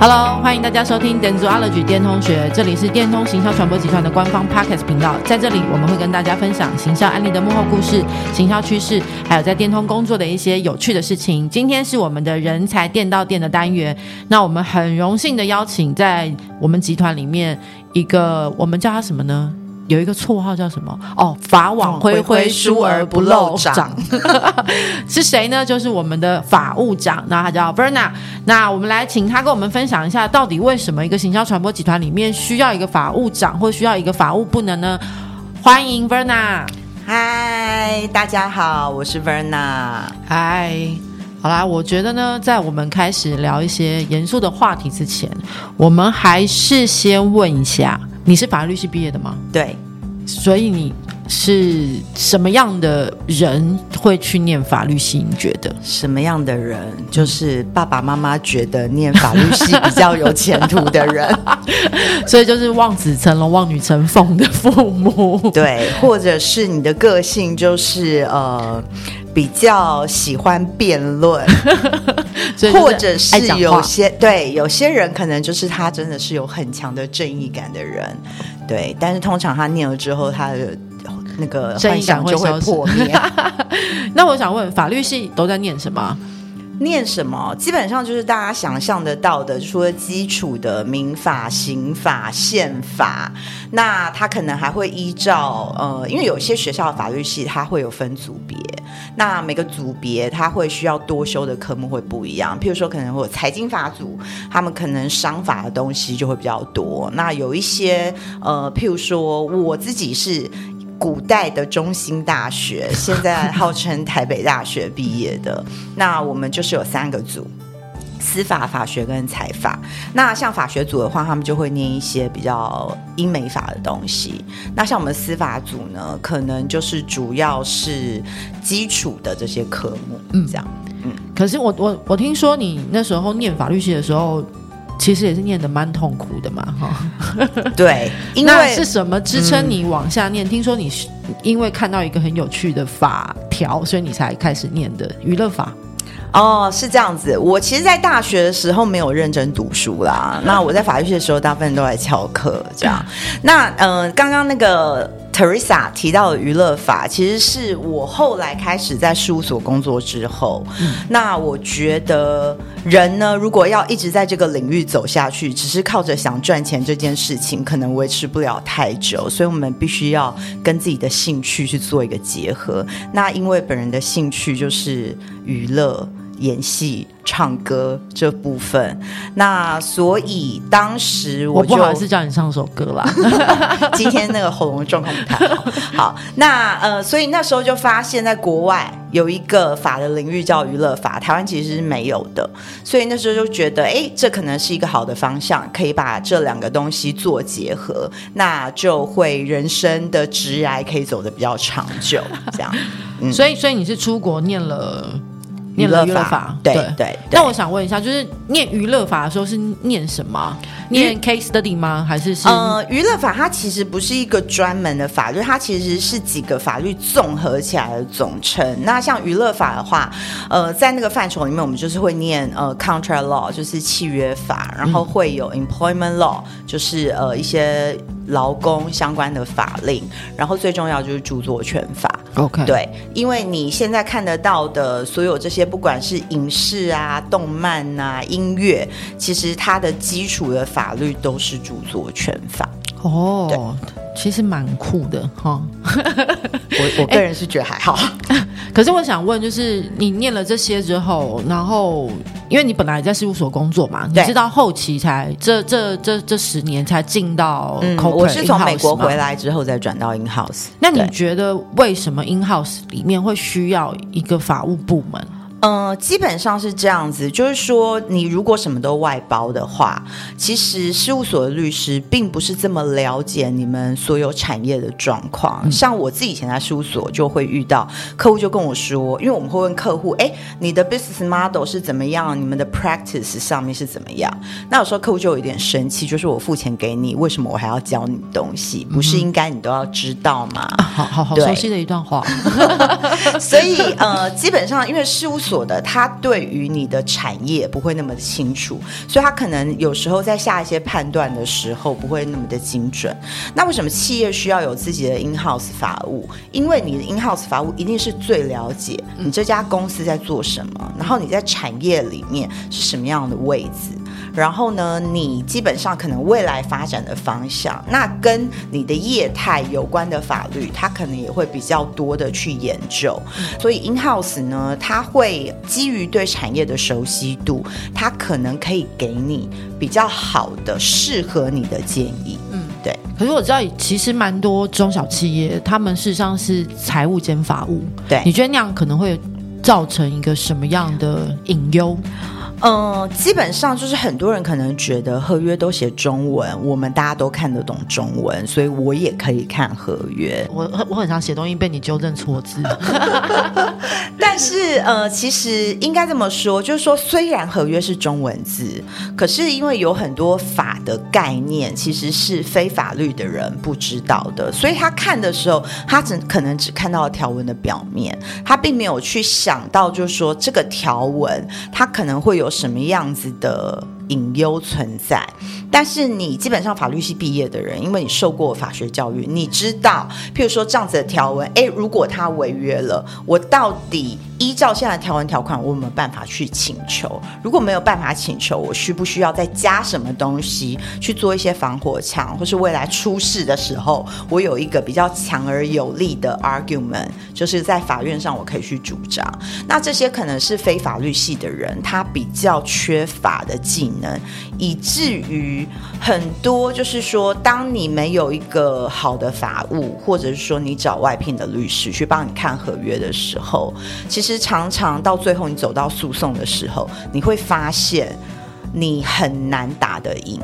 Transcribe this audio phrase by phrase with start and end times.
[0.00, 5.16] Hello，欢迎大家收听 Denzu Allergy 电通学，这里是电通行销传播集团的官方 Podcast 频道。
[5.24, 8.00] 在这里，我们会跟大家分享行销案例的幕后故事、
[8.32, 11.50] 行销趋势，还有在电通工作的一些有趣的事情。
[11.50, 13.96] 今天是我们的人才电到店的单元，
[14.28, 17.58] 那我们很荣幸的邀请在我们集团里面
[17.92, 19.52] 一个，我们叫他什么呢？
[19.88, 20.96] 有一个绰号叫什么？
[21.16, 23.90] 哦，法网恢恢，疏而不漏长，
[25.08, 25.64] 是谁呢？
[25.64, 28.10] 就是我们的法务长，那他叫 Verna。
[28.44, 35.00] 那我们来请他跟我们分享一下，到底为什么一个行销传播集团里面需要一个法务长，或需要一个法务部能呢？
[35.62, 36.66] 欢迎 Verna。
[37.06, 40.02] 嗨，大家好，我是 Verna。
[40.26, 40.76] 嗨，
[41.40, 45.30] 好啦，我觉得呢，在我们开始聊一些严肃的话题之前，
[45.78, 47.98] 我们还是先问一下。
[48.28, 49.34] 你是法律系毕业的吗？
[49.50, 49.74] 对，
[50.26, 50.92] 所以你
[51.26, 55.24] 是什么样的人会去念法律系？
[55.26, 56.78] 你觉得什么样的人？
[57.10, 61.26] 就是爸爸妈妈觉得念法律系比较有前途的人，
[62.28, 65.50] 所以就是望子成龙、望女成凤的父母。
[65.54, 68.84] 对，或者是你的个性就是呃。
[69.38, 71.46] 比较喜欢辩论，
[72.74, 78.04] 或者是有些对有些人可能就是他真的是有很强的正义感的人，
[78.66, 80.76] 对，但是通常他念了之后，他的
[81.38, 83.16] 那个幻想就会破灭。
[84.12, 86.18] 那我想问，法律系都在念什么？
[86.80, 87.54] 念什么？
[87.58, 93.32] 基本上就是大家想象得到的，除了基础的民法、刑法、宪法，
[93.72, 98.56] 那他可能还会依照呃，因为有些学校的法律系它会有分组别，
[99.16, 102.58] 那每个组别它会需要多修的科目会不一样。
[102.60, 104.18] 譬如说，可能会有财经法组，
[104.50, 107.10] 他们可能商法的东西就会比较多。
[107.14, 110.48] 那有一些呃，譬如说我自己是。
[110.98, 117.46] 古代的中兴大学，现在号称台北大学毕业的，那我们就是有三个组：
[118.18, 119.78] 司法、法学跟财法。
[120.12, 124.44] 那像法学组的话，他们就会念一些比较英美法的东西。
[124.74, 128.20] 那像我们司法组呢，可能就是主要是
[128.60, 130.66] 基础的这些科目，嗯，这样。
[131.04, 134.44] 嗯，可是我我我听说你那时候念法律系的时候。
[134.98, 137.48] 其实也是念的蛮痛苦的嘛，哈。
[137.76, 140.44] 对， 因为是什么支撑你往下念？
[140.44, 141.08] 嗯、听说你是
[141.42, 145.72] 因为看到一个很有趣的法条，所以你才开始念的娱乐法。
[146.32, 147.38] 哦，是这样子。
[147.38, 150.42] 我其实，在大学的时候没有认真读书啦。
[150.44, 153.02] 那我在法律系的时候，大部分都来翘课这样。
[153.40, 155.10] 那嗯、呃，刚刚那个。
[155.32, 170.34] Teresa 提到的娱乐法，其实是我后来开始在事务所工作之后，嗯、那我觉得人呢，如果要一直在这个领域走下去，只是靠着想赚钱这件事情，可能维持不了太久，所以我们必须要
[170.64, 172.84] 跟自己的兴趣去做一个结合。
[173.12, 176.08] 那因为本人的兴趣就是娱乐。
[176.38, 179.00] 演戏、唱歌这部分，
[179.34, 183.04] 那所以当时我，不好意思叫你唱首歌啦。
[183.94, 185.64] 今天那个喉咙状况不太好。
[185.94, 192.48] 好，那呃，所以那时候就发现，在国外有一个法的领域叫娱乐法，台湾其实是没有的。
[192.84, 202.22] 所以那时候就觉得，哎，这可能是一个好的方向，可以把这两个东西做结合，那就会人生的职涯可以走得比较长久。
[202.52, 202.72] 这样，
[203.20, 205.08] 嗯，所以，所以你是出国念了。
[205.78, 207.18] 念了娱乐法，法对对，对。
[207.30, 210.56] 那我想问一下，就是念娱乐法的时候是念什么？
[210.90, 212.04] 念 case study 吗？
[212.08, 212.48] 还是是？
[212.48, 218.66] 呃，娱乐法它其实不是一个专门的法律，它其实是几个法律综合起来的总称。
[218.82, 220.10] 那像娱乐法的话，
[220.48, 227.94] 呃，在那个范畴里面，我们就是会念呃 contract law，就是契约法，然后会有 employment law，就是呃一些
[228.28, 230.02] 劳工相关的法令，
[230.36, 232.08] 然后最重要就是著作权法。
[232.34, 242.68] OK，对，因为你现在看得到的所有这些，不管是影视啊、动漫啊、音乐，其实它的基础的法律都是著作权法。
[243.02, 243.58] 哦，对，
[244.20, 245.62] 其实蛮酷的哈。
[245.84, 247.96] 我我个人是觉得还好。
[248.28, 248.44] 欸
[248.74, 252.10] 可是我想问，就是你念了这些之后，然后
[252.48, 260.66] 因为你本来在事务所工作嘛，你知道后期才这这这这十年才进到，嗯，我是从美国回来之后再转到 in house。
[260.78, 265.20] 那你觉得为什么 in house 里面会需要一个法务部门？
[265.60, 270.00] 嗯、呃，基本上是这样子，就是说，你如果什么都外包的话，
[270.36, 275.62] 其实事务所的律师并不是这么了解你们所有产业的状况。
[275.64, 282.40] 嗯、像我自己以前在事务所就会遇到客户就跟我说，因为我们会问客户，哎，你的 business model 是怎么样？
[282.40, 284.32] 你们的 practice 上面是怎么样？
[284.70, 288.84] 那有时候客户就有一点生气，就是我付钱给你，为什么我还要教你东西？
[288.84, 290.68] 不是应该你都要知道吗？
[290.78, 292.24] 嗯、好好好，熟悉的一段话。
[293.40, 295.47] 所以呃，基本上因为事务所。
[295.48, 298.78] 所的，他对于你的产业不会那么清楚，
[299.08, 303.16] 所以他可能有时候在下一些判断的时候不会那么的精准。
[303.54, 306.28] 那为什么企业需要有自己的 in-house 法务？
[306.52, 313.96] 因为你的 in-house 法务一定是最了解你这家公司在做什么，然后你在产业里面是什么样的位置。
[314.34, 323.20] 然后呢，你基本上可能未来发展的方向，那跟你的业态有关的法律，它可能也会比较多的去研究。
[323.60, 329.48] 所以 in house 呢，它会基于对产业的熟悉度，它可能可以给你
[329.78, 332.38] 比较好的适合你的建议。
[332.52, 332.96] 嗯，对。
[333.18, 337.82] 可是我知道，其实蛮多中小企业，他们事实上是财务兼法务。
[338.08, 339.20] 对，你觉得那样可能会
[339.60, 341.98] 造成一个什么样的隐忧？
[342.60, 350.44] 嗯、呃，基本上就是很多人可能觉得合约都写中文，我们大家都看得懂中文，所以我也可以看合约。
[350.52, 352.60] 我我很常写东西被你纠正错字，
[354.18, 358.82] 但是呃，其实应该这么说，就是说虽然合约是中文字，
[359.16, 372.47] 可是因为有很多法的概念其实是非法律的人不知道的，所以他看的时候，他只可能只看到了条文的表面，他并没有去想到，就是说这个条文他可能会有。
[372.50, 375.26] 什么样子的隐忧存在？
[375.70, 387.20] 但是你基本上法律系毕业的人，因为你受过法学教育，你知道，譬如说这样子的条文，诶，如果他违约了，我到底依照现在的条文条款，我有没有办法去请求？
[387.42, 399.22] 如果没有办法请求，我需不需要再加什么东西去做一些防火墙，或是未来出事的时候，我有一个比较强而有力的 argument，就是在法院上我可以去主张。
[399.66, 404.18] 那这些可能是非法律系的人，他比较缺乏的技能，
[404.56, 405.66] 以至于
[406.00, 413.72] 很多就是说，当你没有一个好的法务，或者是说你找外聘的律师去帮你看合约的时候，
[414.08, 414.38] 其实。
[414.48, 418.16] 常常到最后，你走到诉讼的时候，你会发现
[418.72, 420.40] 你很难打得赢，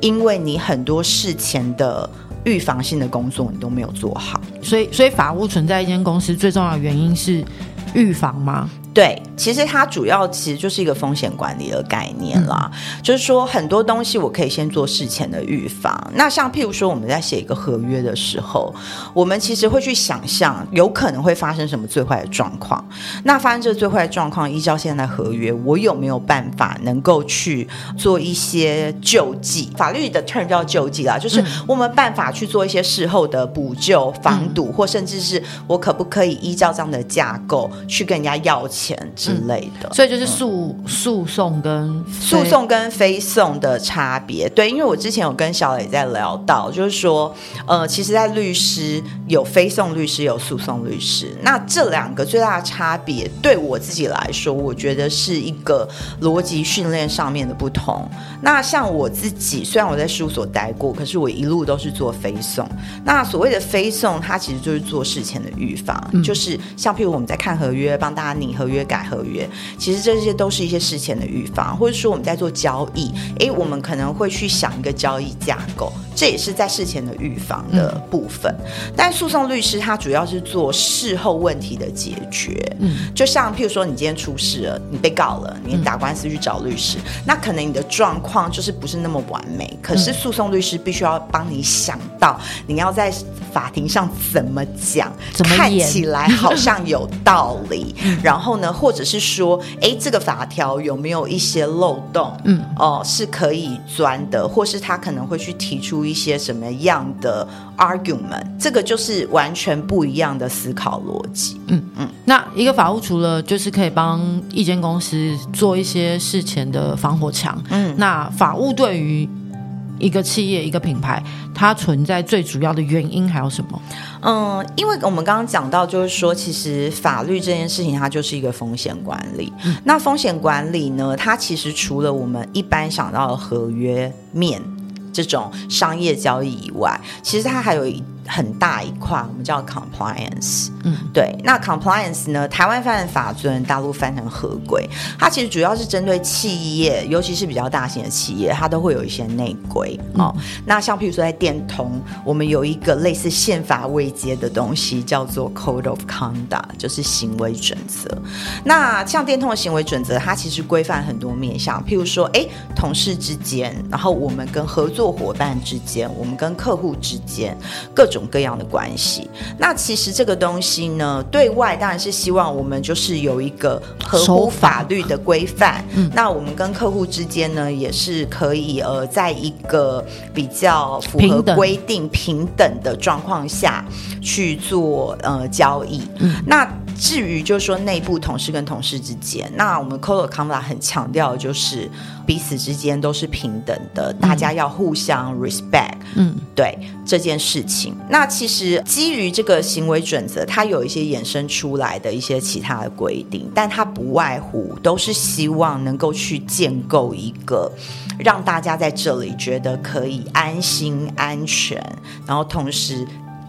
[0.00, 2.10] 因为你很多事前的
[2.44, 4.38] 预防性的工作你都没有做好。
[4.60, 7.42] 所以，所以法务存在一间公司最重要的原因是
[7.94, 8.68] 预防吗？
[8.96, 15.94] 对，其实它主要其实就是一个风险管理的概念啦，嗯、就是说很多东西我可以先做事前的预防。
[16.14, 18.74] 那像譬如说我们在写一个合约的时候，
[19.12, 22.82] 我们其实会去想象有可能会发生什么最坏的状况。
[23.24, 29.70] 那发生这个最坏的状况，依照现在的合约，我有没有办法能够去做一些救济？
[29.76, 38.85] 法律的 term 叫救济啦，就是我们办法去做一些事后的补救、防堵，嗯、或甚至是我可不可以依照这样的架构去跟人家要钱？
[38.86, 44.48] 钱之类的，嗯、所以就是诉诉讼跟诉讼跟非讼的差别。
[44.50, 47.34] 对，因为我之前有跟小磊在聊到，就是说，
[47.66, 55.88] 呃，其实，在律师有非讼律师，有诉讼律师，那这两个最大的差别，对我自己来说，我觉得是一个
[56.20, 58.08] 逻辑训练上面的不同。
[58.40, 62.68] 那像我自己，虽然我在事务所待过，可是我一路都是做非讼。
[63.04, 68.75] 那所谓的非讼，它其实就是做事前的预防，嗯、就是像譬如我们在看合约，帮大家拟合约。
[68.76, 78.54] 约改合约，其实这些都是一些事前的预防，或者说我们在做交易，诶，我们可能会去想一个交易架构，这也是在事前的预防的部分。
[78.58, 93.12] 嗯、但诉讼律师他主要是做事后问题的解决，嗯，就像譬如说你今天出事了，你被告了，你打官司去找律师，嗯、那可能你的状况就是不是那么完美，可是诉讼律师必须要帮你想到你要在
[93.52, 98.72] 法庭上怎么讲，怎么看起来好像有道理， 然后呢？
[98.72, 102.36] 或者是说，哎，这个法条有没有一些漏洞？
[102.44, 107.46] 嗯，哦，是可以钻的，或是他可能会去提出一些什么样的
[107.76, 108.44] argument？
[108.58, 111.60] 这个就是完全不一样的思考逻辑。
[111.68, 114.20] 嗯嗯，那一个法务除了就是可以帮
[114.50, 119.28] 一间公司做一些事前的防火墙，嗯，那法务对于
[119.98, 121.22] 一个企业、一个品牌，
[121.54, 123.80] 它存在最主要的原因还有什么？
[124.22, 129.52] 嗯，因为我们刚刚讲到，就是说，其实法律这件事情，它就是一个风险管理。
[129.84, 134.60] 那风险管理呢，它其实除了我们一般想到的合约面
[135.12, 138.02] 这种商业交易以外，其实它还有一。
[138.26, 140.68] 很大一块，我们叫 compliance。
[140.84, 141.36] 嗯，对。
[141.44, 142.46] 那 compliance 呢？
[142.48, 144.88] 台湾翻成法遵，大陆翻成合规。
[145.18, 150.34] 它其实主要是针对企业，尤其是比较大型的企业，它都会有一些内规哦。
[150.36, 158.10] 嗯、那像譬如说在电通，我们有一个类似宪法未接的东西，叫做 Code of Conduct，就是行为准则。
[158.64, 167.56] 那像电通的行为准则，它其实规范很多面向，譬如说，哎，同事之间，然后我们跟合作伙伴之间，我们跟客户之间，
[167.94, 168.15] 各种。
[168.16, 169.28] 种各样的关系。
[169.58, 175.84] 那其实这个东西呢，对外当然是希望我们就是有一个合乎法律的规范。
[175.94, 183.84] 嗯，那我们跟客户之间呢，也是可以呃，在一个比较符合规定、平等的状况下
[184.22, 186.02] 去做呃交易。
[186.18, 186.68] 嗯，那。
[186.98, 191.90] 至于就是说内部同事跟同事之间，那我们 Code of Conduct 很强调的就是
[192.26, 195.94] 彼此之间都是平等的，嗯、大家要互相 respect。
[196.14, 207.70] 嗯，对这件事情，那其实基于这个行为准则，它有一些衍生出来的一些其他的规定，但它不外乎都是希望能够去建构一个
[208.18, 211.78] 让大家在这里觉得可以安心安全，
[212.26, 213.06] 然后同时。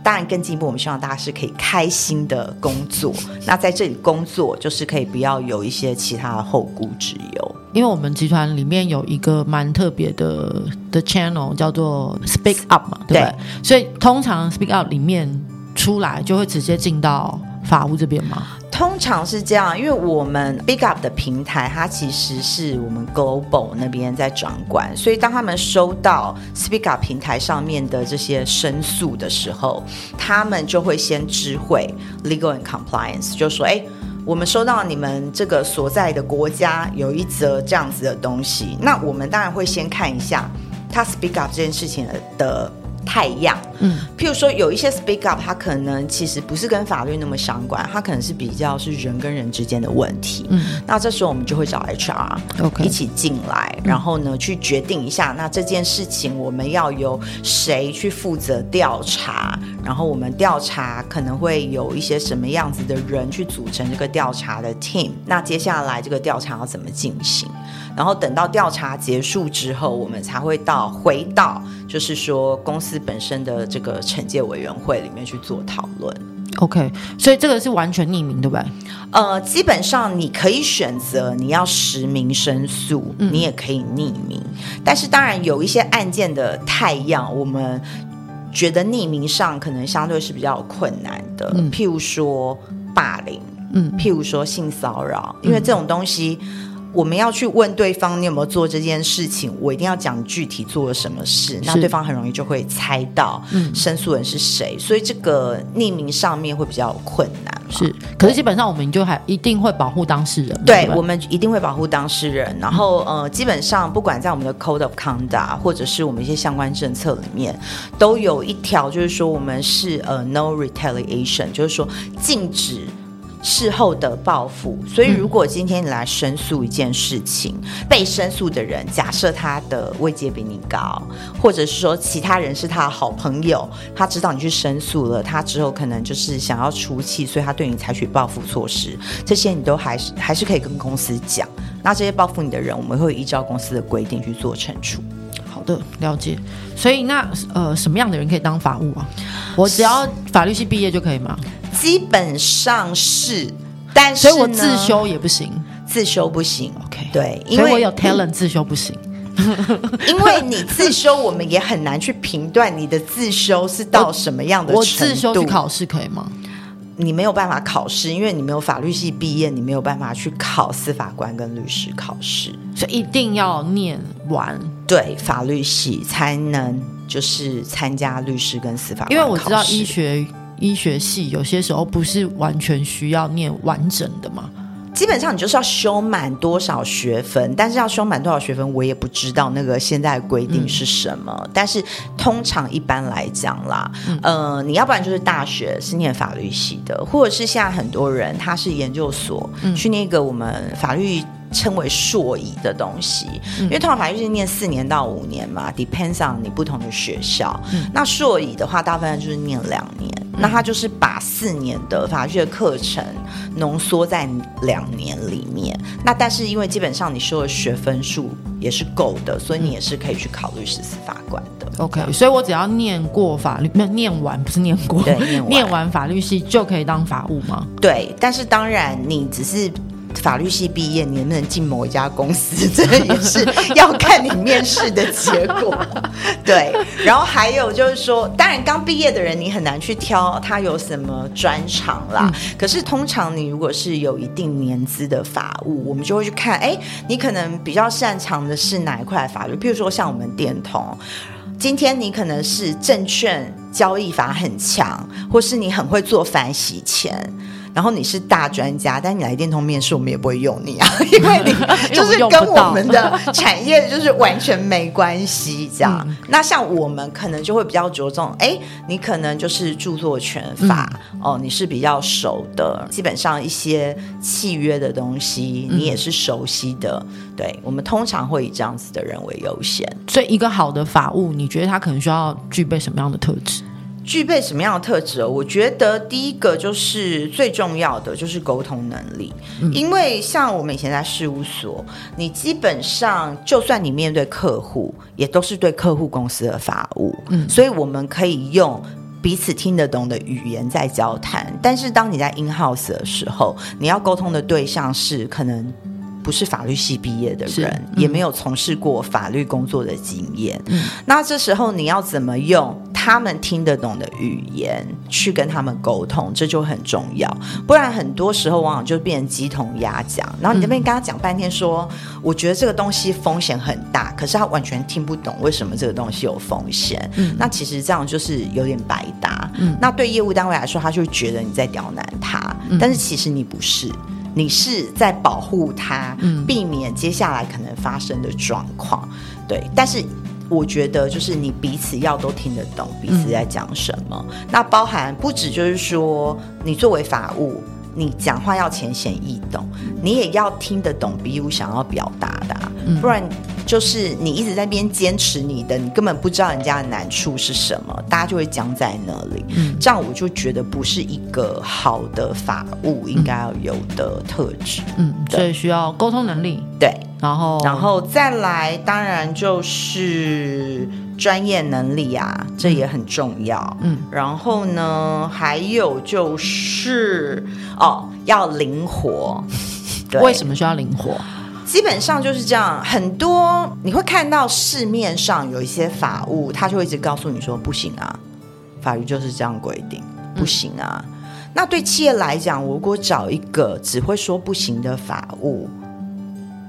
[0.07, 3.13] 当然，更进一步，我们希望大家是可以开心的工作。
[3.45, 7.55] 那在这里工作，就是可以不要有一些其他的后顾之忧。
[7.73, 13.35] 因为我们集团里面有一个蛮特别的的 channel，叫做 Speak Up 嘛，对不对？
[13.35, 13.35] 对。
[13.61, 15.29] 所以通常 Speak Up 里面
[15.75, 17.37] 出来就会直接进到
[17.67, 18.47] 法务这边吗？
[18.71, 29.83] 通常是这样，因为我们 Speak Up 的平台，它其实是我们 Global 那边在掌管，所以当他们收到 Speak Up 平台上面的这些申诉的时候，
[30.15, 31.91] 他们就会先知会
[32.23, 33.83] Legal and Compliance，就说：“哎，
[34.23, 40.47] 我们收到你们这个所在的国家有一则这样子的东西，那我们当然会先看一下
[40.87, 42.07] 他 Speak Up 这件事情
[42.37, 42.71] 的。”
[43.07, 67.49] 太阳，嗯，譬如说有一些 speak up，它可能其实不是跟法律那么相关，它可能是比较是人跟人之间的问题，嗯，那这时候我们就会找 HR，OK，一起进来，然后呢去决定一下，那这件事情我们要由谁去负责调查，然后我们调查可能会有一些什么样子的人去组成这个调查的 team，那接下来这个调查要怎么进行？
[67.97, 76.15] 然后等到调查结束之后，我们才会到回到，就是说公司本身的这个惩戒委员会里面去做讨论。
[76.59, 78.63] OK，所以这个是完全匿名，对不对？
[79.09, 84.39] 呃，基本上你可以选择你要实名申诉，嗯、你也可以匿名。
[84.83, 87.81] 但是当然有一些案件的太样，我们
[88.51, 91.51] 觉得匿名上可能相对是比较困难的。
[91.55, 92.55] 嗯、譬如说
[92.93, 93.41] 霸凌，
[93.73, 96.37] 嗯，譬如说性骚扰，因为这种东西。
[96.93, 99.53] 我们要去问对方，你有没有做这件事情？
[99.59, 107.61] 我一定要讲具体做了什么事，那对方很容易就会猜到申诉人是谁，嗯、所以这个匿名上面会比较困难。
[107.69, 110.59] 是，可是基本上我们就还一定会保护当事人。
[110.65, 112.57] 对，对我们一定会保护当事人。
[112.59, 117.59] 然后呃，基本上不管在我们的 Code of Conduct 或者是我们一些相关政策里面，
[117.99, 121.87] 都有一条就是说我们是呃 No Retaliation，就是说
[122.21, 122.87] 禁止。
[123.41, 131.01] 事后的报复，所以如果今天你来申诉一件事情，嗯、被申诉的人假设他的位阶比你高，
[131.41, 141.47] 或者是说其他人是他的好朋友，他知道你去申诉了，他之后可能就是想要出气，所以他对你采取报复措施，这些你都还是还是可以跟公司讲。
[141.83, 145.01] 那这些报复你的人，我们会依照公司的规定去做惩处。
[145.49, 146.37] 好的，了解。
[146.75, 149.07] 所以那呃，什么样的人可以当法务啊？
[149.55, 151.37] 我只要法律系毕业就可以吗？
[151.79, 153.51] 基本上是，
[153.93, 155.51] 但是所以我自修也不行，
[155.87, 156.73] 自修不行。
[156.85, 158.97] OK，对，因为我有 talent，自修不行。
[160.07, 164.79] 因为你自修，我们也很难去评断你的自修是到什么样的程度。
[164.79, 166.27] 我自修去考试可以吗？
[166.95, 179.11] 你没有办法考试，因为你没有法律系毕业，你没有办法去考司法官跟律师考试，所以一定要念完对法律系才能就是参加律师跟司法官。
[179.11, 180.25] 因为我知道医学。
[180.59, 184.49] 医学系有些时候不是完全需要念完整的嘛，
[184.93, 191.31] 基本上你就是要修满多少学分，但是要修满多少学分，我也不知道那个现在规定是什么。
[191.43, 191.83] 嗯、但是
[192.17, 201.21] 通常一般来讲啦，嗯、呃，你要不然就是大学是念法律系的，或者是现在很多人他是研究所、嗯、去那个我们法律。
[201.51, 203.25] 称为硕乙的东西，
[203.59, 207.59] 因为通常法律是念四年到五年嘛，depends on 你不同的学校。
[207.71, 213.03] 嗯、那硕乙的话，大部分就是念两年，嗯、那他就是把四年的法律的课程
[213.55, 214.27] 浓缩在
[214.63, 215.77] 两年里面。
[216.03, 221.71] 那但是因为基本上你修的学分数也是够的，所以你也是可以去考律师、司法官的。
[221.77, 227.65] OK，所以我只要念过法律，没有念完不是念过，对，念完， 念完法律系就可以当法务吗？
[227.81, 229.71] 对，但是当然你只是。
[230.21, 232.67] 法律系毕业，你能不能进某一家公司？
[232.73, 233.45] 这个也是
[233.75, 235.77] 要看你面试的结果。
[236.43, 242.31] 对，然后还有就是说，当然刚毕业的人，你很难去挑他有什么专长啦。
[242.33, 249.55] 嗯、可是通常你如果是有一定年资的法务，我们就会去看，哎，你可能比较擅长的是哪一块法律？
[249.55, 250.97] 譬如说像我们电通。
[251.59, 257.33] 今天你可能是证券交易法很强，或是你很会做反洗钱。
[257.77, 261.53] 然后你是大专家，但你来电通面试，我们也不会用你啊， 因为你
[261.95, 265.69] 就是跟我们的 产业就是完全没关系。
[265.77, 268.57] 这样，嗯、那像我们可能就会比较着重，哎，
[268.87, 276.99] 你可能就是著作权法、嗯、哦，你是比较熟的，基本上一些契约的东西你也是熟悉的。
[277.11, 279.87] 嗯、对，我们通常会以这样子的人为优先。
[280.07, 283.61] 所以，一个好的法务，你觉得他可能需要具备什么样的特质？
[284.07, 285.23] 具备什么样的特质？
[285.23, 291.85] 我觉得第一个就是最重要的就是沟通能力，嗯、因为像我们以前在事务所，
[292.15, 298.81] 你基本上就算你面对客户，也都是对客户公司的法务，嗯，所以我们可以用
[299.21, 301.53] 彼此听得懂的语言在交谈。
[301.61, 305.73] 但是当你在 in house 的时候，你要沟通的对象是可能。
[306.23, 310.61] 不是法律系毕业的人，嗯、也没有从事过法律工作的经验。
[310.65, 317.37] 嗯、那这时候你要怎么用他们听得懂的语言去跟他们沟通，这就很重要。
[317.65, 327.09] 不然很多时候往往就变成鸡同鸭讲，然后你这边跟他讲半天说，嗯、我觉得这个东西风险很大，可是他完全听不懂为什么这个东西有风险。
[327.15, 329.49] 嗯、那其实这样就是有点白搭。
[329.57, 333.89] 嗯、那对业务单位来说，他就觉得你在刁难他，嗯、但是其实你不是。
[334.35, 336.13] 你是在保护他，
[336.45, 339.63] 避免接下来可能发生的状况，嗯、对。
[339.73, 340.03] 但是
[340.49, 344.25] 我觉得，就是你彼此要都听得懂彼此在讲什么。
[344.29, 347.61] 嗯、那包含不止就是说，你作为法务，
[347.97, 349.67] 你讲话要浅显易懂，
[350.01, 353.21] 你也要听得懂比如想要表达的、啊，嗯、不然。
[353.67, 359.43] 就是你一直在边坚持你的，你根本不知道人家的难处是什么，大家就会僵在那里。
[359.49, 364.81] 嗯，这样我就觉得不是一个好的法务应该要有的特质。
[364.97, 366.63] 嗯，所以需要沟通能力。
[366.79, 370.87] 对，然后然后再来，当然就是
[371.17, 373.77] 专业能力啊，这也很重要。
[373.81, 377.45] 嗯，然后呢，还有就是
[377.77, 379.43] 哦，要灵活。
[380.09, 381.17] 对，为什么需要灵活？
[381.65, 388.17] 基本上就是这样，很多你会看到市面上有一些法务，他就会一直告诉你说不行啊，
[388.81, 390.01] 法律就是这样规定，
[390.33, 391.03] 不行啊。
[391.03, 391.13] 嗯、
[391.53, 395.69] 那对企业来讲，我如果找一个只会说不行的法务。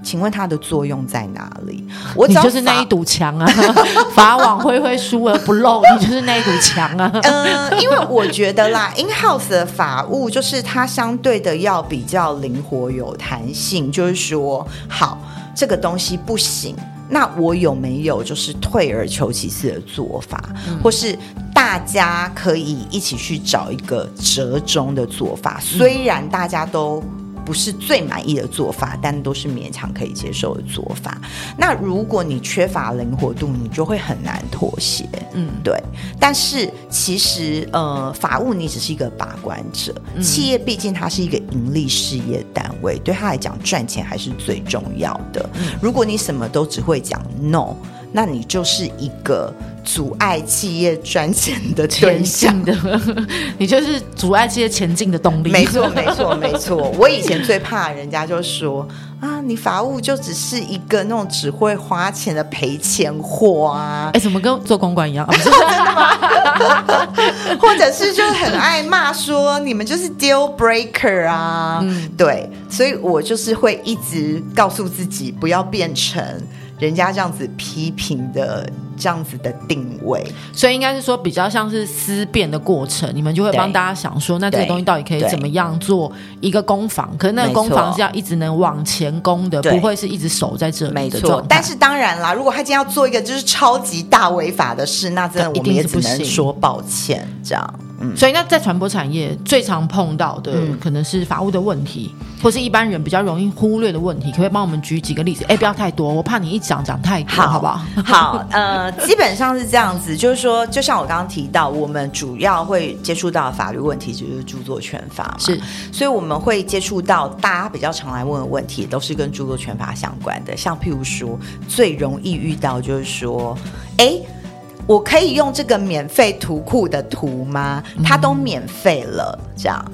[0.08, 1.86] 请问它的作用在哪里？
[2.16, 3.46] 我你就是那一堵墙啊！
[4.16, 7.10] 法网恢恢，疏而不漏，你就是那一堵墙啊！
[7.12, 15.20] 嗯、 呃，因为我觉得啦，in house 的法务就是它相对的要比较灵活有弹性，就是说，好，
[15.54, 16.74] 这个东西不行，
[17.10, 21.14] 那我有没有就是退而求其次的做法，嗯、或是
[21.52, 25.60] 大家可以一起去找一个折中的做法？
[25.60, 27.04] 虽然大家都。
[27.48, 31.18] 不是最满意的做法，但都是勉强可以接受的做法。
[31.56, 35.08] 那如果你缺乏灵活度，你就会很难妥协。
[35.32, 35.82] 嗯，对。
[36.20, 45.48] 但是其实，呃，法务你只是一个把关者，嗯、企业毕竟它是一个盈利事业单位，对他来讲赚钱还是最重要的。
[45.54, 47.74] 嗯、如果你什么都只会讲 no，
[48.12, 49.52] 那你就是一个。
[49.84, 52.76] 阻碍企业赚钱的对象的，
[53.56, 55.50] 你就是阻碍企业前进的动力。
[55.50, 56.94] 没错， 没错，没错。
[56.98, 58.86] 我以前最怕人家就说
[59.18, 64.10] 啊，你法务就只是一个那种只会花钱的赔钱货啊！
[64.12, 65.26] 哎，怎么跟做公关一样？
[65.42, 67.08] 真的吗
[67.58, 71.80] 或者是就很爱骂说你们就是 deal breaker 啊？
[71.82, 76.22] 嗯，对，所以我就是会一直告诉自己不要变成。
[76.78, 86.10] 人家这样子批评的这样子的定位，所以应该是说比较像是思辨的过程，你们就会帮大家想说，那这个东西到底可以怎么样做
[86.40, 87.10] 一个攻防？
[87.18, 91.00] 可是那个攻防是要一直能往前攻的，不会是一直守在这里的。
[91.00, 97.74] 没错，但是当然啦，如果他今天要做一个就是超级大违法的事，那真的我们也只能说抱歉这样。
[98.00, 105.44] 嗯，所以那在传播产业最常碰到的可能是法务的问题，嗯、或是一般人比较容易忽略的问题，可不可以帮我们举几个例子？
[105.48, 107.80] 哎，不要太多，我怕你一讲讲太多，好，好不好？
[108.04, 115.60] 好，呃，基本上是这样子，就是说，就像我刚刚提到，我们主要会接触到的法律问题就是著作权法嘛，是，
[115.92, 123.58] 所以我们会接触到大家比较常来问的问题，都是跟著作权法相关的，像譬如说，最容易遇到就是说，
[123.96, 124.18] 哎。
[124.88, 127.84] 我可以用这个免费图库的图吗？
[128.02, 129.84] 它都免费了，这样。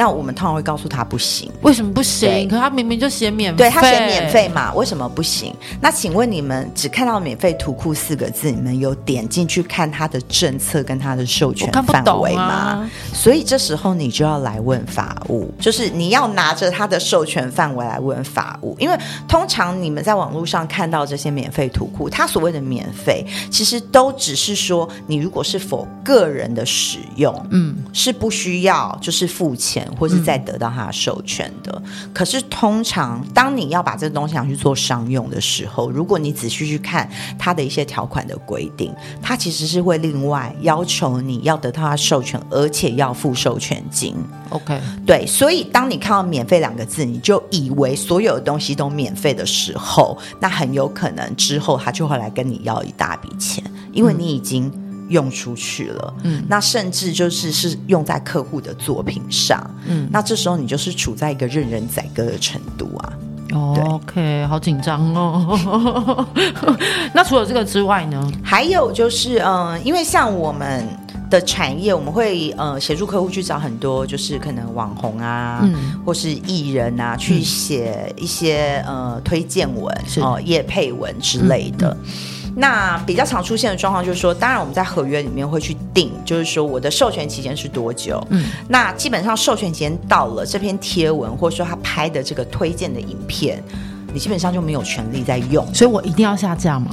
[0.00, 1.52] 那我们通常会告诉他不行。
[1.60, 2.48] 为什么不行？
[2.48, 5.54] 可他明明就写免费，对他写免费嘛，为什么不行？
[5.78, 12.42] 那请问你们只看到免费图库四个字，你们有点进去看他的政策跟他的授权范围吗？
[12.42, 31.82] 啊、所以这时候你就要来问法务，就是你要拿着他的授权范围来问法务，因为通常你们在网络上看到这些免费图库，他所谓的免费，其实都只是说你如果是否个人的使用，嗯，是不需要就是付钱或是再得到他的授权的。
[31.84, 44.14] 嗯、可是通常当你要把这个东西想去做商用的时候，如果你仔细去看它的一些条款的规定，它其实是会另外要求你要得到他授权，而且要付授权金。
[44.50, 54.70] OK，对，所以当你看到“免费”两个字，你就以为所有的东西都免费的时候，那很有可能之后他就会来跟你要一大笔钱，因为你已经
[55.10, 56.14] 用出去了。
[56.22, 59.62] 嗯，那甚至就是是用在客户的作品上。
[59.86, 63.12] 嗯，那这时候你就是处在一个任人宰割的程度啊。
[63.52, 66.26] 哦，OK，好紧张哦。
[67.12, 68.32] 那除了这个之外呢？
[68.42, 70.88] 还有就是，嗯、呃，因为像我们。
[71.30, 81.96] 的产业，我们会呃协助客户去找很多，就是可能网红啊，嗯、或是艺人啊，去写一些呃推荐文哦、业、呃、配文之类的。
[82.56, 88.20] 那比较常出现的状况就是说，当然我们在合约里面会去定，就是说我的授权期间是多久。
[88.30, 93.62] 嗯，那基本上授权期间到了，这篇贴文或者说他拍的这个推荐的影片，
[94.12, 96.90] 你基本上就没有权利再用，所以我一定要下架吗？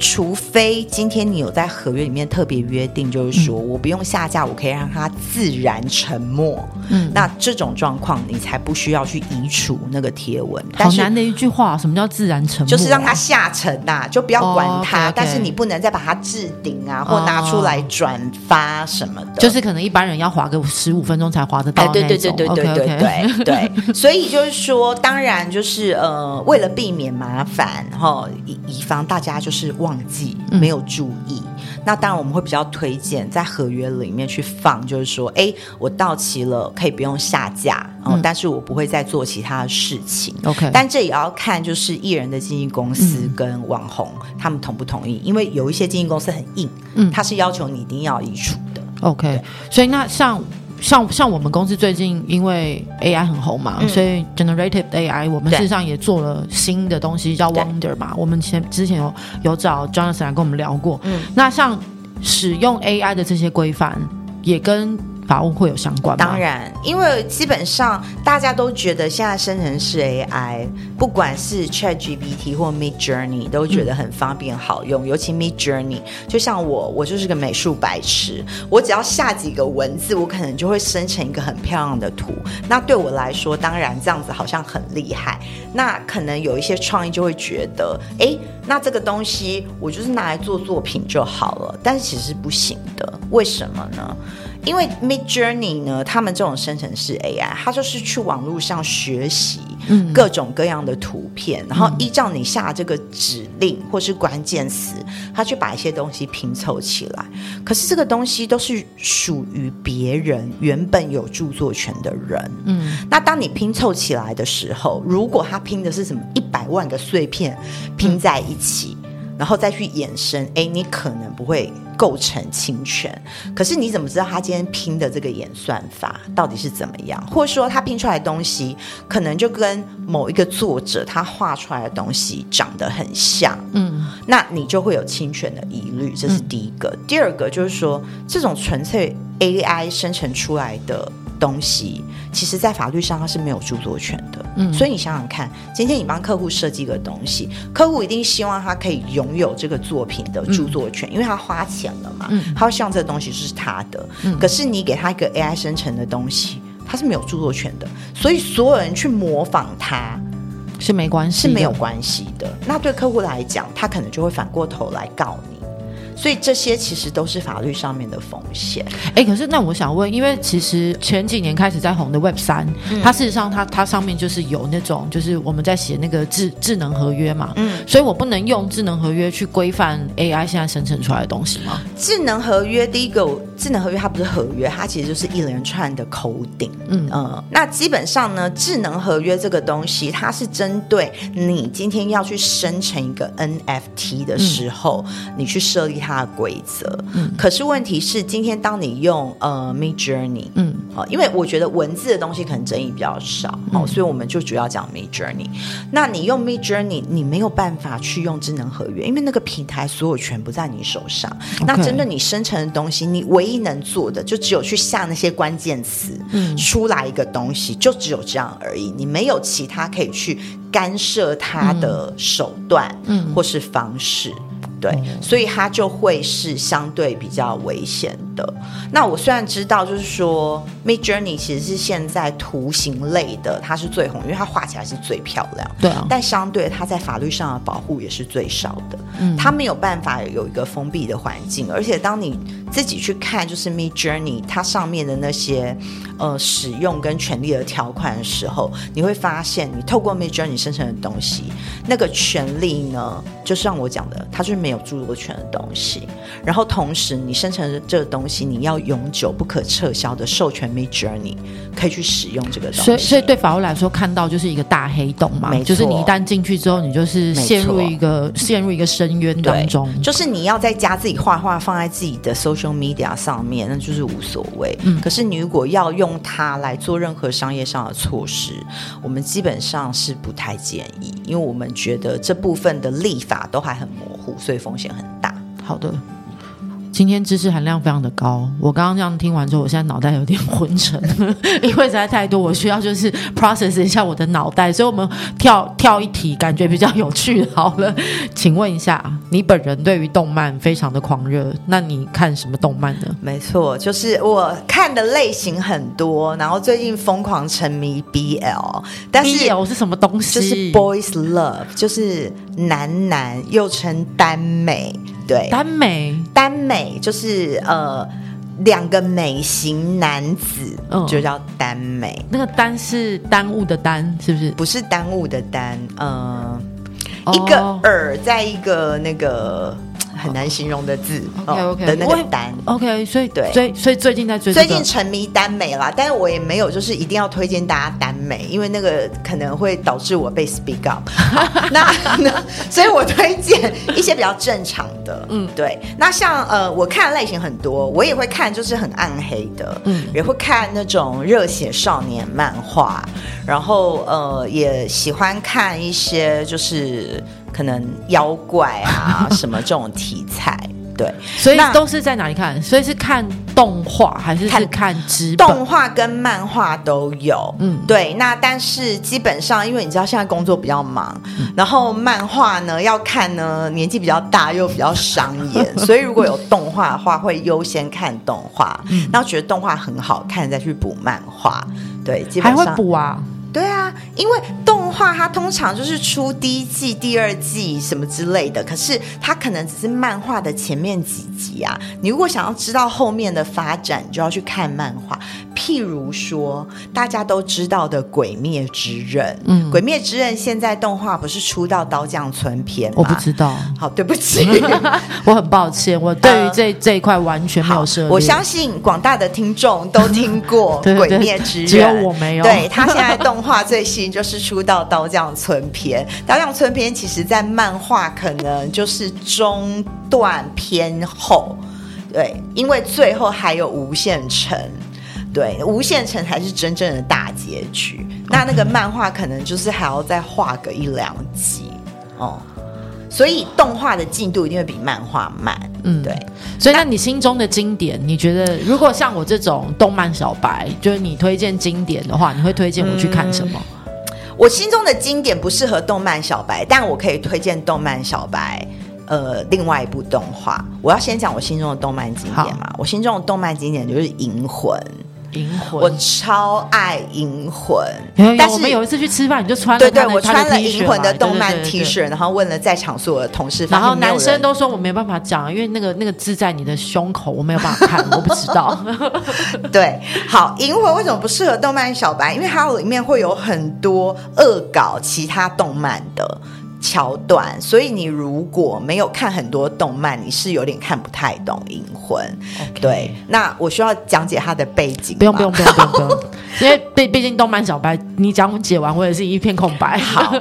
[0.00, 6.66] 除非今天你有在合约里面特别约定，就是说我不用下架，我可以让它自然沉默。
[6.88, 10.64] 嗯，那这种状况你才不需要去移除那个贴文。
[10.74, 12.70] 好难的一句话，什么叫自然沉没？
[12.70, 15.12] 就是让它下沉呐，就不要管它。
[15.12, 19.34] 但是你不能再把它置顶啊，或拿出来转发什么的。
[19.34, 21.86] 就是可能一般人要划个十五分钟才划得到。
[21.88, 23.70] 对对对对对对对对对。
[23.92, 29.89] 所以就是说，当然就是呃，为了避免麻烦，然后以以防大家就是忘。
[29.90, 40.32] 忘记没有注意，嗯、那当然我们会比较推荐在合约里面去放，就是说，哎，我到期了可以不用下架，嗯，但是我不会再做其他的事情。
[40.44, 48.80] OK，但这也要看就是艺人的经纪公司跟网红、嗯、他们同不同意，因为有一些经纪公司很硬，嗯，他是要求你一定要移除的。
[49.00, 50.40] OK，所以那像。
[50.80, 58.12] 像像我们公司最近因为 AI 很红嘛，嗯、所以 Generative AI 我们事实上也做了新的东西叫 Wonder 嘛。
[58.16, 60.98] 我们前之前有有找 Jonathan 来跟我们聊过。
[61.04, 61.78] 嗯，那像
[62.22, 63.98] 使用 AI 的这些规范
[64.42, 64.98] 也跟。
[65.30, 66.24] 法务会有相关吗？
[66.24, 70.66] 当然，因为基本上大家都觉得现在生成式 AI，
[70.98, 75.04] 不管是 ChatGPT 或 Midjourney，都觉得很方便好用。
[75.04, 82.32] 嗯、尤其 Midjourney，就像我，我就是个美术白痴，我只要下几个文字，我可能就会生成一个很漂亮的图。
[82.68, 85.38] 那对我来说，当然这样子好像很厉害。
[85.72, 91.78] 那可能有一些创意就会觉得，哎，那这个东西我就是拿来做作品就好了。
[91.84, 94.16] 但是其实不行的，为什么呢？
[94.64, 99.60] 因为 Midjourney 呢，他们这种生成式 AI，它就是去网络上学习
[100.12, 104.94] 各种各样的图片，嗯、然后依照你下这个指令或是关键词，
[105.34, 107.24] 它去把一些东西拼凑起来。
[107.64, 112.50] 可是这个东西都是属于别人原本有著作权的人。
[112.66, 117.56] 嗯，那当你拼凑起来的时候，如果他拼的是什么一百万个碎片
[117.96, 118.99] 拼在一起，嗯、
[119.40, 121.72] 然后再去衍生，哎，你可能不会。
[122.00, 123.14] 构成侵权，
[123.54, 127.22] 可是你怎么知道他今天拼的这个演算法到底是怎么样？
[127.30, 128.74] 或者说他拼出来的东西
[129.06, 136.88] 可能就跟某一个作者他画出来的东西长得很像，嗯，那你就会有侵权的疑虑，这是第一个。
[136.88, 141.12] 嗯、第二个就是说，这种纯粹 AI 生成出来的。
[141.40, 160.20] 东西其实，在法律上它是没有著作权的，嗯，所以你想想看，今天你帮客户设计一个东西，客户一定希望他可以拥有这个作品的著作权，嗯、因为他花钱了嘛，嗯，他会希望这个东西是他的，嗯，可是你给他一个 AI 生成的东西，他是没有著作权的，所以所有人去模仿他
[160.78, 162.52] 是没关系，是没有关系的。
[162.66, 165.59] 那对客户来讲，他可能就会反过头来告你。
[166.20, 168.84] 所以这些其实都是法律上面的风险。
[169.14, 177.54] 哎，可是那我想问，因为其实前几年开始在红的 Web 三，嗯，它事实上它它上面就是有那种，就是我们在写那个智智能合约嘛。
[177.56, 181.80] 嗯，所以我不能用智能合约去规范 AI 现在生成出来的东西吗？
[181.96, 186.70] 智能合约第一个，智能合约它不是合约，它其实就是一连串的 coding。
[186.88, 196.09] 嗯嗯，呃，那基本上呢，智能合约这个东西，它是针对你今天要去生成一个 NFT 的时候，嗯，你去设立它。
[196.10, 196.98] 它的规则。
[197.14, 205.48] 嗯，可是问题是，今天当你用呃 Midjourney，嗯，哦，因为我觉得文字的东西可能争议比较少，嗯、哦，所以我们就主要讲 Midjourney。
[205.92, 211.30] 那你用 Midjourney，你没有办法去用智能合约，因为那个平台所有权不在你手上。
[211.66, 218.92] 那针对你生成的东西，你唯一能做的就只有去下那些关键词，嗯，出来一个东西，就只有这样而已。
[218.96, 220.38] 你没有其他可以去
[220.72, 224.32] 干涉它的手段，嗯，或是方式。
[224.80, 228.54] 对，所以它就会是相对比较危险的。
[228.90, 235.70] 那我虽然知道，就是说，Midjourney 其实是现在图形类的，它是最红，因为它画起来是最漂亮。
[235.80, 236.06] 对啊。
[236.08, 238.98] 但相对它在法律上的保护也是最少的。
[239.18, 239.36] 嗯。
[239.36, 242.38] 它没有办法有一个封闭的环境，而且当你
[242.72, 245.76] 自己去看，就是 Midjourney 它上面的那些
[246.18, 251.44] 呃使用跟权利的条款的时候，你会发现，你透过 Midjourney 生成的东西，
[251.86, 256.08] 那个权利呢，就像我讲的，它就是没有著作权的东西，
[256.44, 261.34] 然后同时你生成的这个东西，你要永久不可撤销的授权 Midjourney
[261.76, 262.82] 可以去使用这个东西。
[262.84, 269.90] 所以，所以对法务来说，看到就是一个大黑洞嘛，就是你一旦进去之后，你就是陷入一个陷入一个深渊当中。
[270.00, 274.78] 就是你要在家自己画画，放在自己的 social media 上面，那就是无所谓。
[274.82, 278.52] 嗯，可是你如果要用它来做任何商业上的措施，
[279.02, 284.59] 我们基本上是不太建议，因为我们觉得这部分的立法都还很模糊，所以。
[284.60, 285.34] 风险很大。
[285.64, 285.92] 好的。
[286.92, 291.00] 今天知识含量非常的高，我刚刚这样听完之后，我现在脑袋有点昏沉，
[291.62, 297.46] 因为实在太多，我需要就是 process 一下我的脑袋，所以我们跳跳一题，感觉比较有趣。
[297.54, 297.94] 好了，
[298.34, 303.06] 请问一下，你本人对于动漫非常的狂热，那你看什么动漫呢？
[303.20, 310.34] 没错，就是我看的类型很多，然后最近疯狂沉迷 BL，但是 BL 是什么东西？
[310.34, 314.92] 就是 boys love，就是男男又称耽美。
[315.30, 318.04] 对，耽美，耽美就是呃，
[318.64, 322.20] 两个美型男子，嗯，就叫耽美。
[322.28, 324.50] 那个耽是耽误的耽，是不是？
[324.50, 326.60] 不是耽误的耽，呃，
[327.26, 329.76] 哦、一个耳在一个那个。
[330.20, 341.08] 很难形容的字，OK OK 的那个单，OK，所以对，所以所以最近在追，最近沉迷耽美啦，但是我也没有就是一定要推荐大家耽美，因为那个可能会导致我被 speak up。
[341.72, 345.78] 那那，所以我推荐一些比较正常的，嗯，对。
[345.96, 353.02] 那像呃，我看的类型很多，我也会看就是很暗黑的，嗯，也会看那种热血少年漫画，
[353.46, 357.22] 然后呃，也喜欢看一些就是。
[357.52, 360.58] 可能妖怪啊什么这种题材，
[360.96, 362.60] 对，所以都是在哪里看？
[362.62, 365.46] 所以是看动画还是是看纸本？
[365.48, 368.14] 动画跟漫画都有，嗯，对。
[368.14, 381.66] 那但是基本上，因为你知道现在工作比较忙，嗯、然后漫画呢要看呢，年纪比较大又比较伤眼， 所以如果有动画的话，会优先看动画，嗯、然后觉得动画很好看再去补漫画，
[382.04, 383.18] 对，基本上还会补啊。
[383.52, 391.78] 对啊，因为动画它通常就是出第一季、第二季什么之类的，可是它可能只是漫画的前面几集啊。
[392.02, 395.18] 你如果想要知道后面的发展，你就要去看漫画。
[395.54, 402.96] 譬如说，大家都知道的《鬼灭之刃》，嗯，《鬼灭之刃》现在动画不是出到刀匠村篇吗？
[402.98, 404.46] 我不知道，好，对不起，
[405.24, 408.10] 我很抱歉，我对于这、呃、这一块完全没有涉猎。
[408.10, 412.44] 我相信广大的听众都听过 《鬼灭之刃》，只有我没有。
[412.44, 421.56] 对，他现在动画最新就是出到刀匠村篇，刀匠村篇其实在漫画可能就是中段偏后，
[422.12, 424.56] 对，因为最后还有无限城。
[425.32, 428.06] 对，无限城才是真正的大结局。
[428.28, 431.70] 那那个漫画可能就是还要再画个一两集
[432.18, 432.38] 哦，
[433.08, 435.58] 所以动画的进度一定会比漫画慢。
[435.84, 436.14] 嗯，对。
[436.58, 443.62] 所以那你心中的经典，你觉得如果像我这种动漫小白，就是你推荐经典的话，你会推荐我去看什么？
[443.86, 443.92] 嗯，
[444.36, 448.66] 我心中的经典不适合动漫小白，但我可以推荐动漫小白。
[449.06, 452.72] 呃，另外一部动画，我要先讲我心中的动漫经典嘛。
[452.78, 454.78] 我心中的动漫经典就是《银魂》。
[455.32, 457.84] 银魂，我超爱银魂。
[458.16, 468.76] 但是我们有一次去吃饭，你就穿了对对，我穿了银魂的动漫 T 恤，然后问了在场所有的同事，然后男生都说我没办法讲，因为那个那个字在你的胸口，我没有办法看，我不知道。
[469.72, 472.34] 对，好，银魂为什么不适合动漫小白？
[472.34, 476.40] 因为它里面会有很多恶搞其他动漫的。
[476.80, 482.24] 桥段，所以你如果没有看很多动漫，你是有点看不太懂《银魂》。
[482.80, 485.16] 对，那我需要讲解它的背景。
[485.18, 486.10] 不用，不用，不用，不用，不用，
[486.60, 489.98] 因为毕毕竟动漫小白，你讲解完我也是一片空白。
[489.98, 490.32] 好，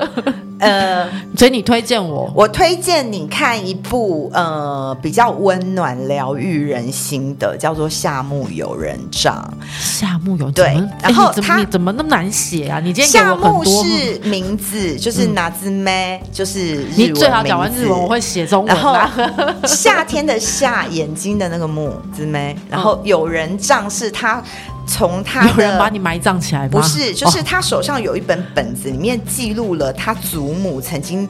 [0.68, 9.36] 呃，所以你推荐我，我推荐你看一部呃比较温暖、疗愈人心的，叫做《夏目友人帐》。
[9.80, 12.80] 夏目友对，然后他你怎么那么难写啊？
[12.80, 16.86] 你今天夏目是名字，就是拿字妹，就是。
[16.96, 18.76] 你最好讲完日文，我会写中文。
[18.76, 18.94] 然后
[19.66, 24.44] 夏天的夏，眼睛的那个目字妹，然后友人帐是他。
[24.90, 26.70] 从他有人把你埋葬起来吗？
[26.72, 31.30] 不是，就是他手上有一本本子，里面记录了他祖母曾经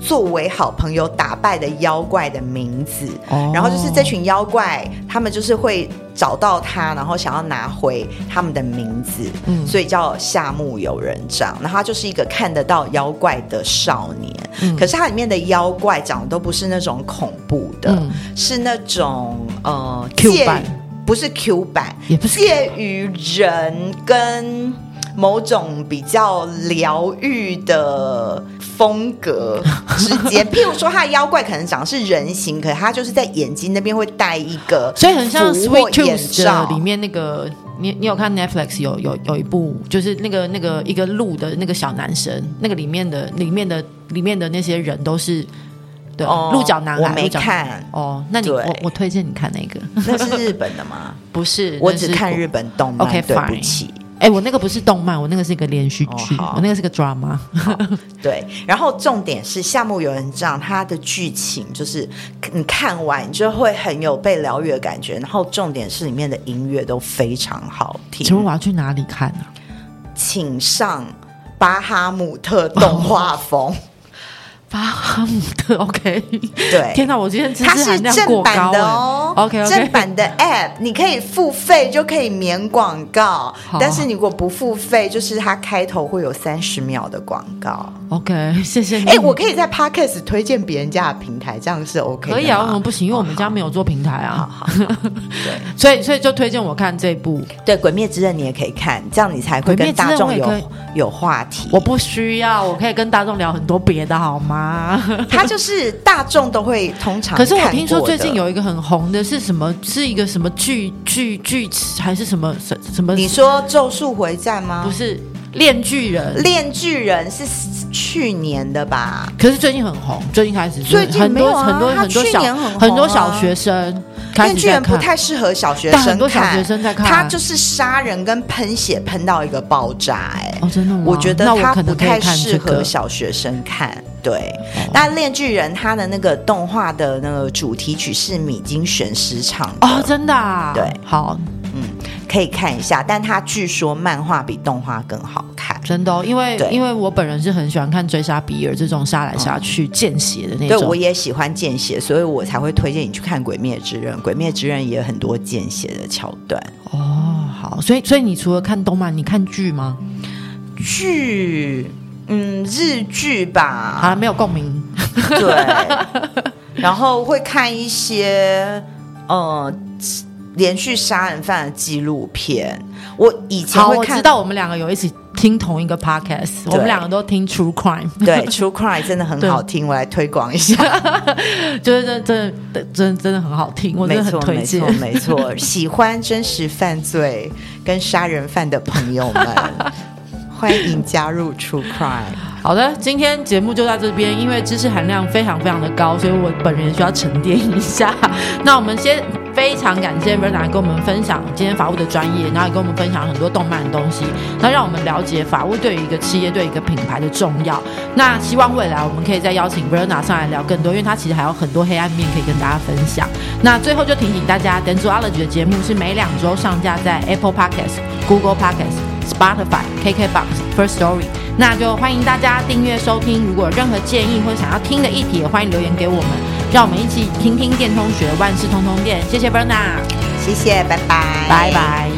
[0.00, 3.08] 作为好朋友打败的妖怪的名字。
[3.28, 9.28] 哦，然后就是这群妖怪，他们就是会找到他，然后想要拿回他们的名字。
[9.46, 11.56] 嗯，所以叫夏目友人帐。
[11.60, 14.32] 然后他就是一个看得到妖怪的少年。
[14.62, 20.64] 嗯，可是他里面的妖怪长得都不是那种恐怖的，嗯，是那种呃 Q 版。
[21.10, 24.72] 不是 Q 版，也不是介于人跟
[25.16, 28.40] 某种比较疗愈的
[28.76, 29.60] 风格
[29.98, 30.46] 之间。
[30.54, 37.50] 譬如说，他的妖怪可能长的是人形，可是他就是在眼睛那边会戴一个，所以很像 Sweet Tooth 的里面那个。
[37.80, 45.44] 你你有看 Netflix 有有有一部，就是那个那个一个鹿的那个小男生，那个里面的里面的里面的那些人都是。
[46.26, 51.14] 哦，鹿角男孩我没看哦，那你我我推荐你看那个， 那是日本的吗？
[51.32, 53.06] 不是，我只看日本动漫。
[53.06, 57.38] OK，对不起，哎，我那个不是动漫，我那个是一个连续剧，我那个是个 drama。
[58.22, 62.08] 对，然后重点是夏目友人帐，它的剧情就是
[62.52, 68.26] 你看完你就会很有被疗愈的感觉，然后重点是里面的音乐都非常好听。
[68.26, 69.46] 请问我要去哪里看啊？
[70.14, 71.06] 请上
[71.56, 73.74] 巴哈姆特动画疯。
[74.70, 89.06] 巴哈姆特， OK，对，天哪，我今天知识含量过高，它是正版的哦，OK，正版的 App，你可以付费就可以免广告，但是你如果不付费，就是它开头会有三十秒的广告，OK， 谢谢你。
[89.06, 93.08] 哎，我可以在 Podcast 推荐别人家的平台，这样是 OK，可以啊，为什么不行？
[93.08, 94.72] 因为我们家没有做平台啊，好好，
[95.44, 100.48] 对，所以所以就推荐我看这部，对，《鬼灭之刃》你也可以看，这样你才会跟大众有
[100.94, 101.68] 有话题。
[101.72, 104.59] 我不需要，我可以跟大众聊很多别的，好吗？
[104.60, 107.36] 啊，他就是大众都会通常。
[107.36, 109.74] 可是我听说最近有一个很红的是什么？
[109.82, 111.68] 是一个什么剧剧剧
[111.98, 113.14] 还是什么什什么？
[113.14, 114.82] 你说《咒术回战》吗？
[114.84, 115.16] 不是，
[115.52, 116.34] 《链巨人》。
[116.42, 117.44] 《链巨人》是
[117.90, 119.32] 去年的吧？
[119.38, 122.42] 可是最近很红，最近开始最近很多很多很多小
[122.78, 124.02] 很多小学生。
[124.34, 127.04] 链巨人不太适合小学生看，很多小学生在看。
[127.04, 131.02] 他就是杀人跟喷血喷到一个爆炸，哎，哦，真的吗？
[131.04, 134.02] 我觉得他不太适合小学生看。
[134.22, 134.52] 对，
[134.92, 140.72] 那《炼巨人》他的那个动画的那个主题曲是米津玄师唱的哦，真的啊？
[140.74, 141.38] 对，好，
[141.74, 141.82] 嗯，
[142.28, 143.02] 可以看一下。
[143.02, 146.22] 但他据说漫画比动画更好看，真的哦。
[146.24, 154.14] 因为因为我本人是很喜欢看追杀比尔这种杀来杀去见血的那种，对，我也喜欢见血，所以我才会推荐你去看《鬼灭之刃》。
[154.22, 157.48] 《鬼灭之刃》也有很多见血的桥段哦。
[157.60, 159.96] 好，所以所以你除了看动漫，你看剧吗？
[160.76, 161.90] 剧。
[162.30, 164.82] 嗯，日剧吧，好、啊、没有共鸣。
[165.30, 165.66] 对，
[166.76, 168.82] 然后会看一些
[169.28, 169.72] 呃
[170.54, 172.80] 连续杀人犯的纪录片。
[173.16, 178.08] 我以前会看，我知道我们两个有一起听同一个 podcast，我们两个都听 True Crime。
[178.24, 180.76] 对，True Crime 真的很 好听，我来推广一下。
[181.82, 182.54] 就是真真
[182.94, 184.80] 真真的很好听，我真的很推荐。
[184.94, 187.50] 没错，没错，喜欢真实犯罪
[187.84, 189.46] 跟杀人犯的朋友们。
[190.60, 192.36] 欢迎加入 True Crime。
[192.62, 198.14] 好的，今天节目就到这边，因为知识含量非常非常的高，所以我本人需要沉淀一下。
[198.62, 204.26] 那我们先非常感谢 Verna 跟我们分享今天法务的专业，然后也跟我们分享很多动漫的东西，
[204.60, 207.82] 那让我们了解法务对于一个企业、对一个品牌的重要。
[208.14, 213.26] 那希望未来我们可以再邀请 Verna 上来聊更多，因为他其实还有很多黑暗面可以跟大家分享。
[213.62, 219.09] 那最后就提醒大家，Denzology 的节目是每两周上架在 Apple Podcast、Google Podcast。
[219.40, 220.44] Spotify、KKBox、
[220.76, 221.24] First Story，
[221.56, 223.42] 那就欢迎大家订阅收听。
[223.46, 226.30] 如果有任何建议或者想要听的议题，也欢迎留言给我们，
[226.70, 229.22] 让我们一起听听电通学万事通通电。
[229.30, 229.96] 谢谢 Berna，
[230.44, 232.09] 谢谢，拜拜，拜拜。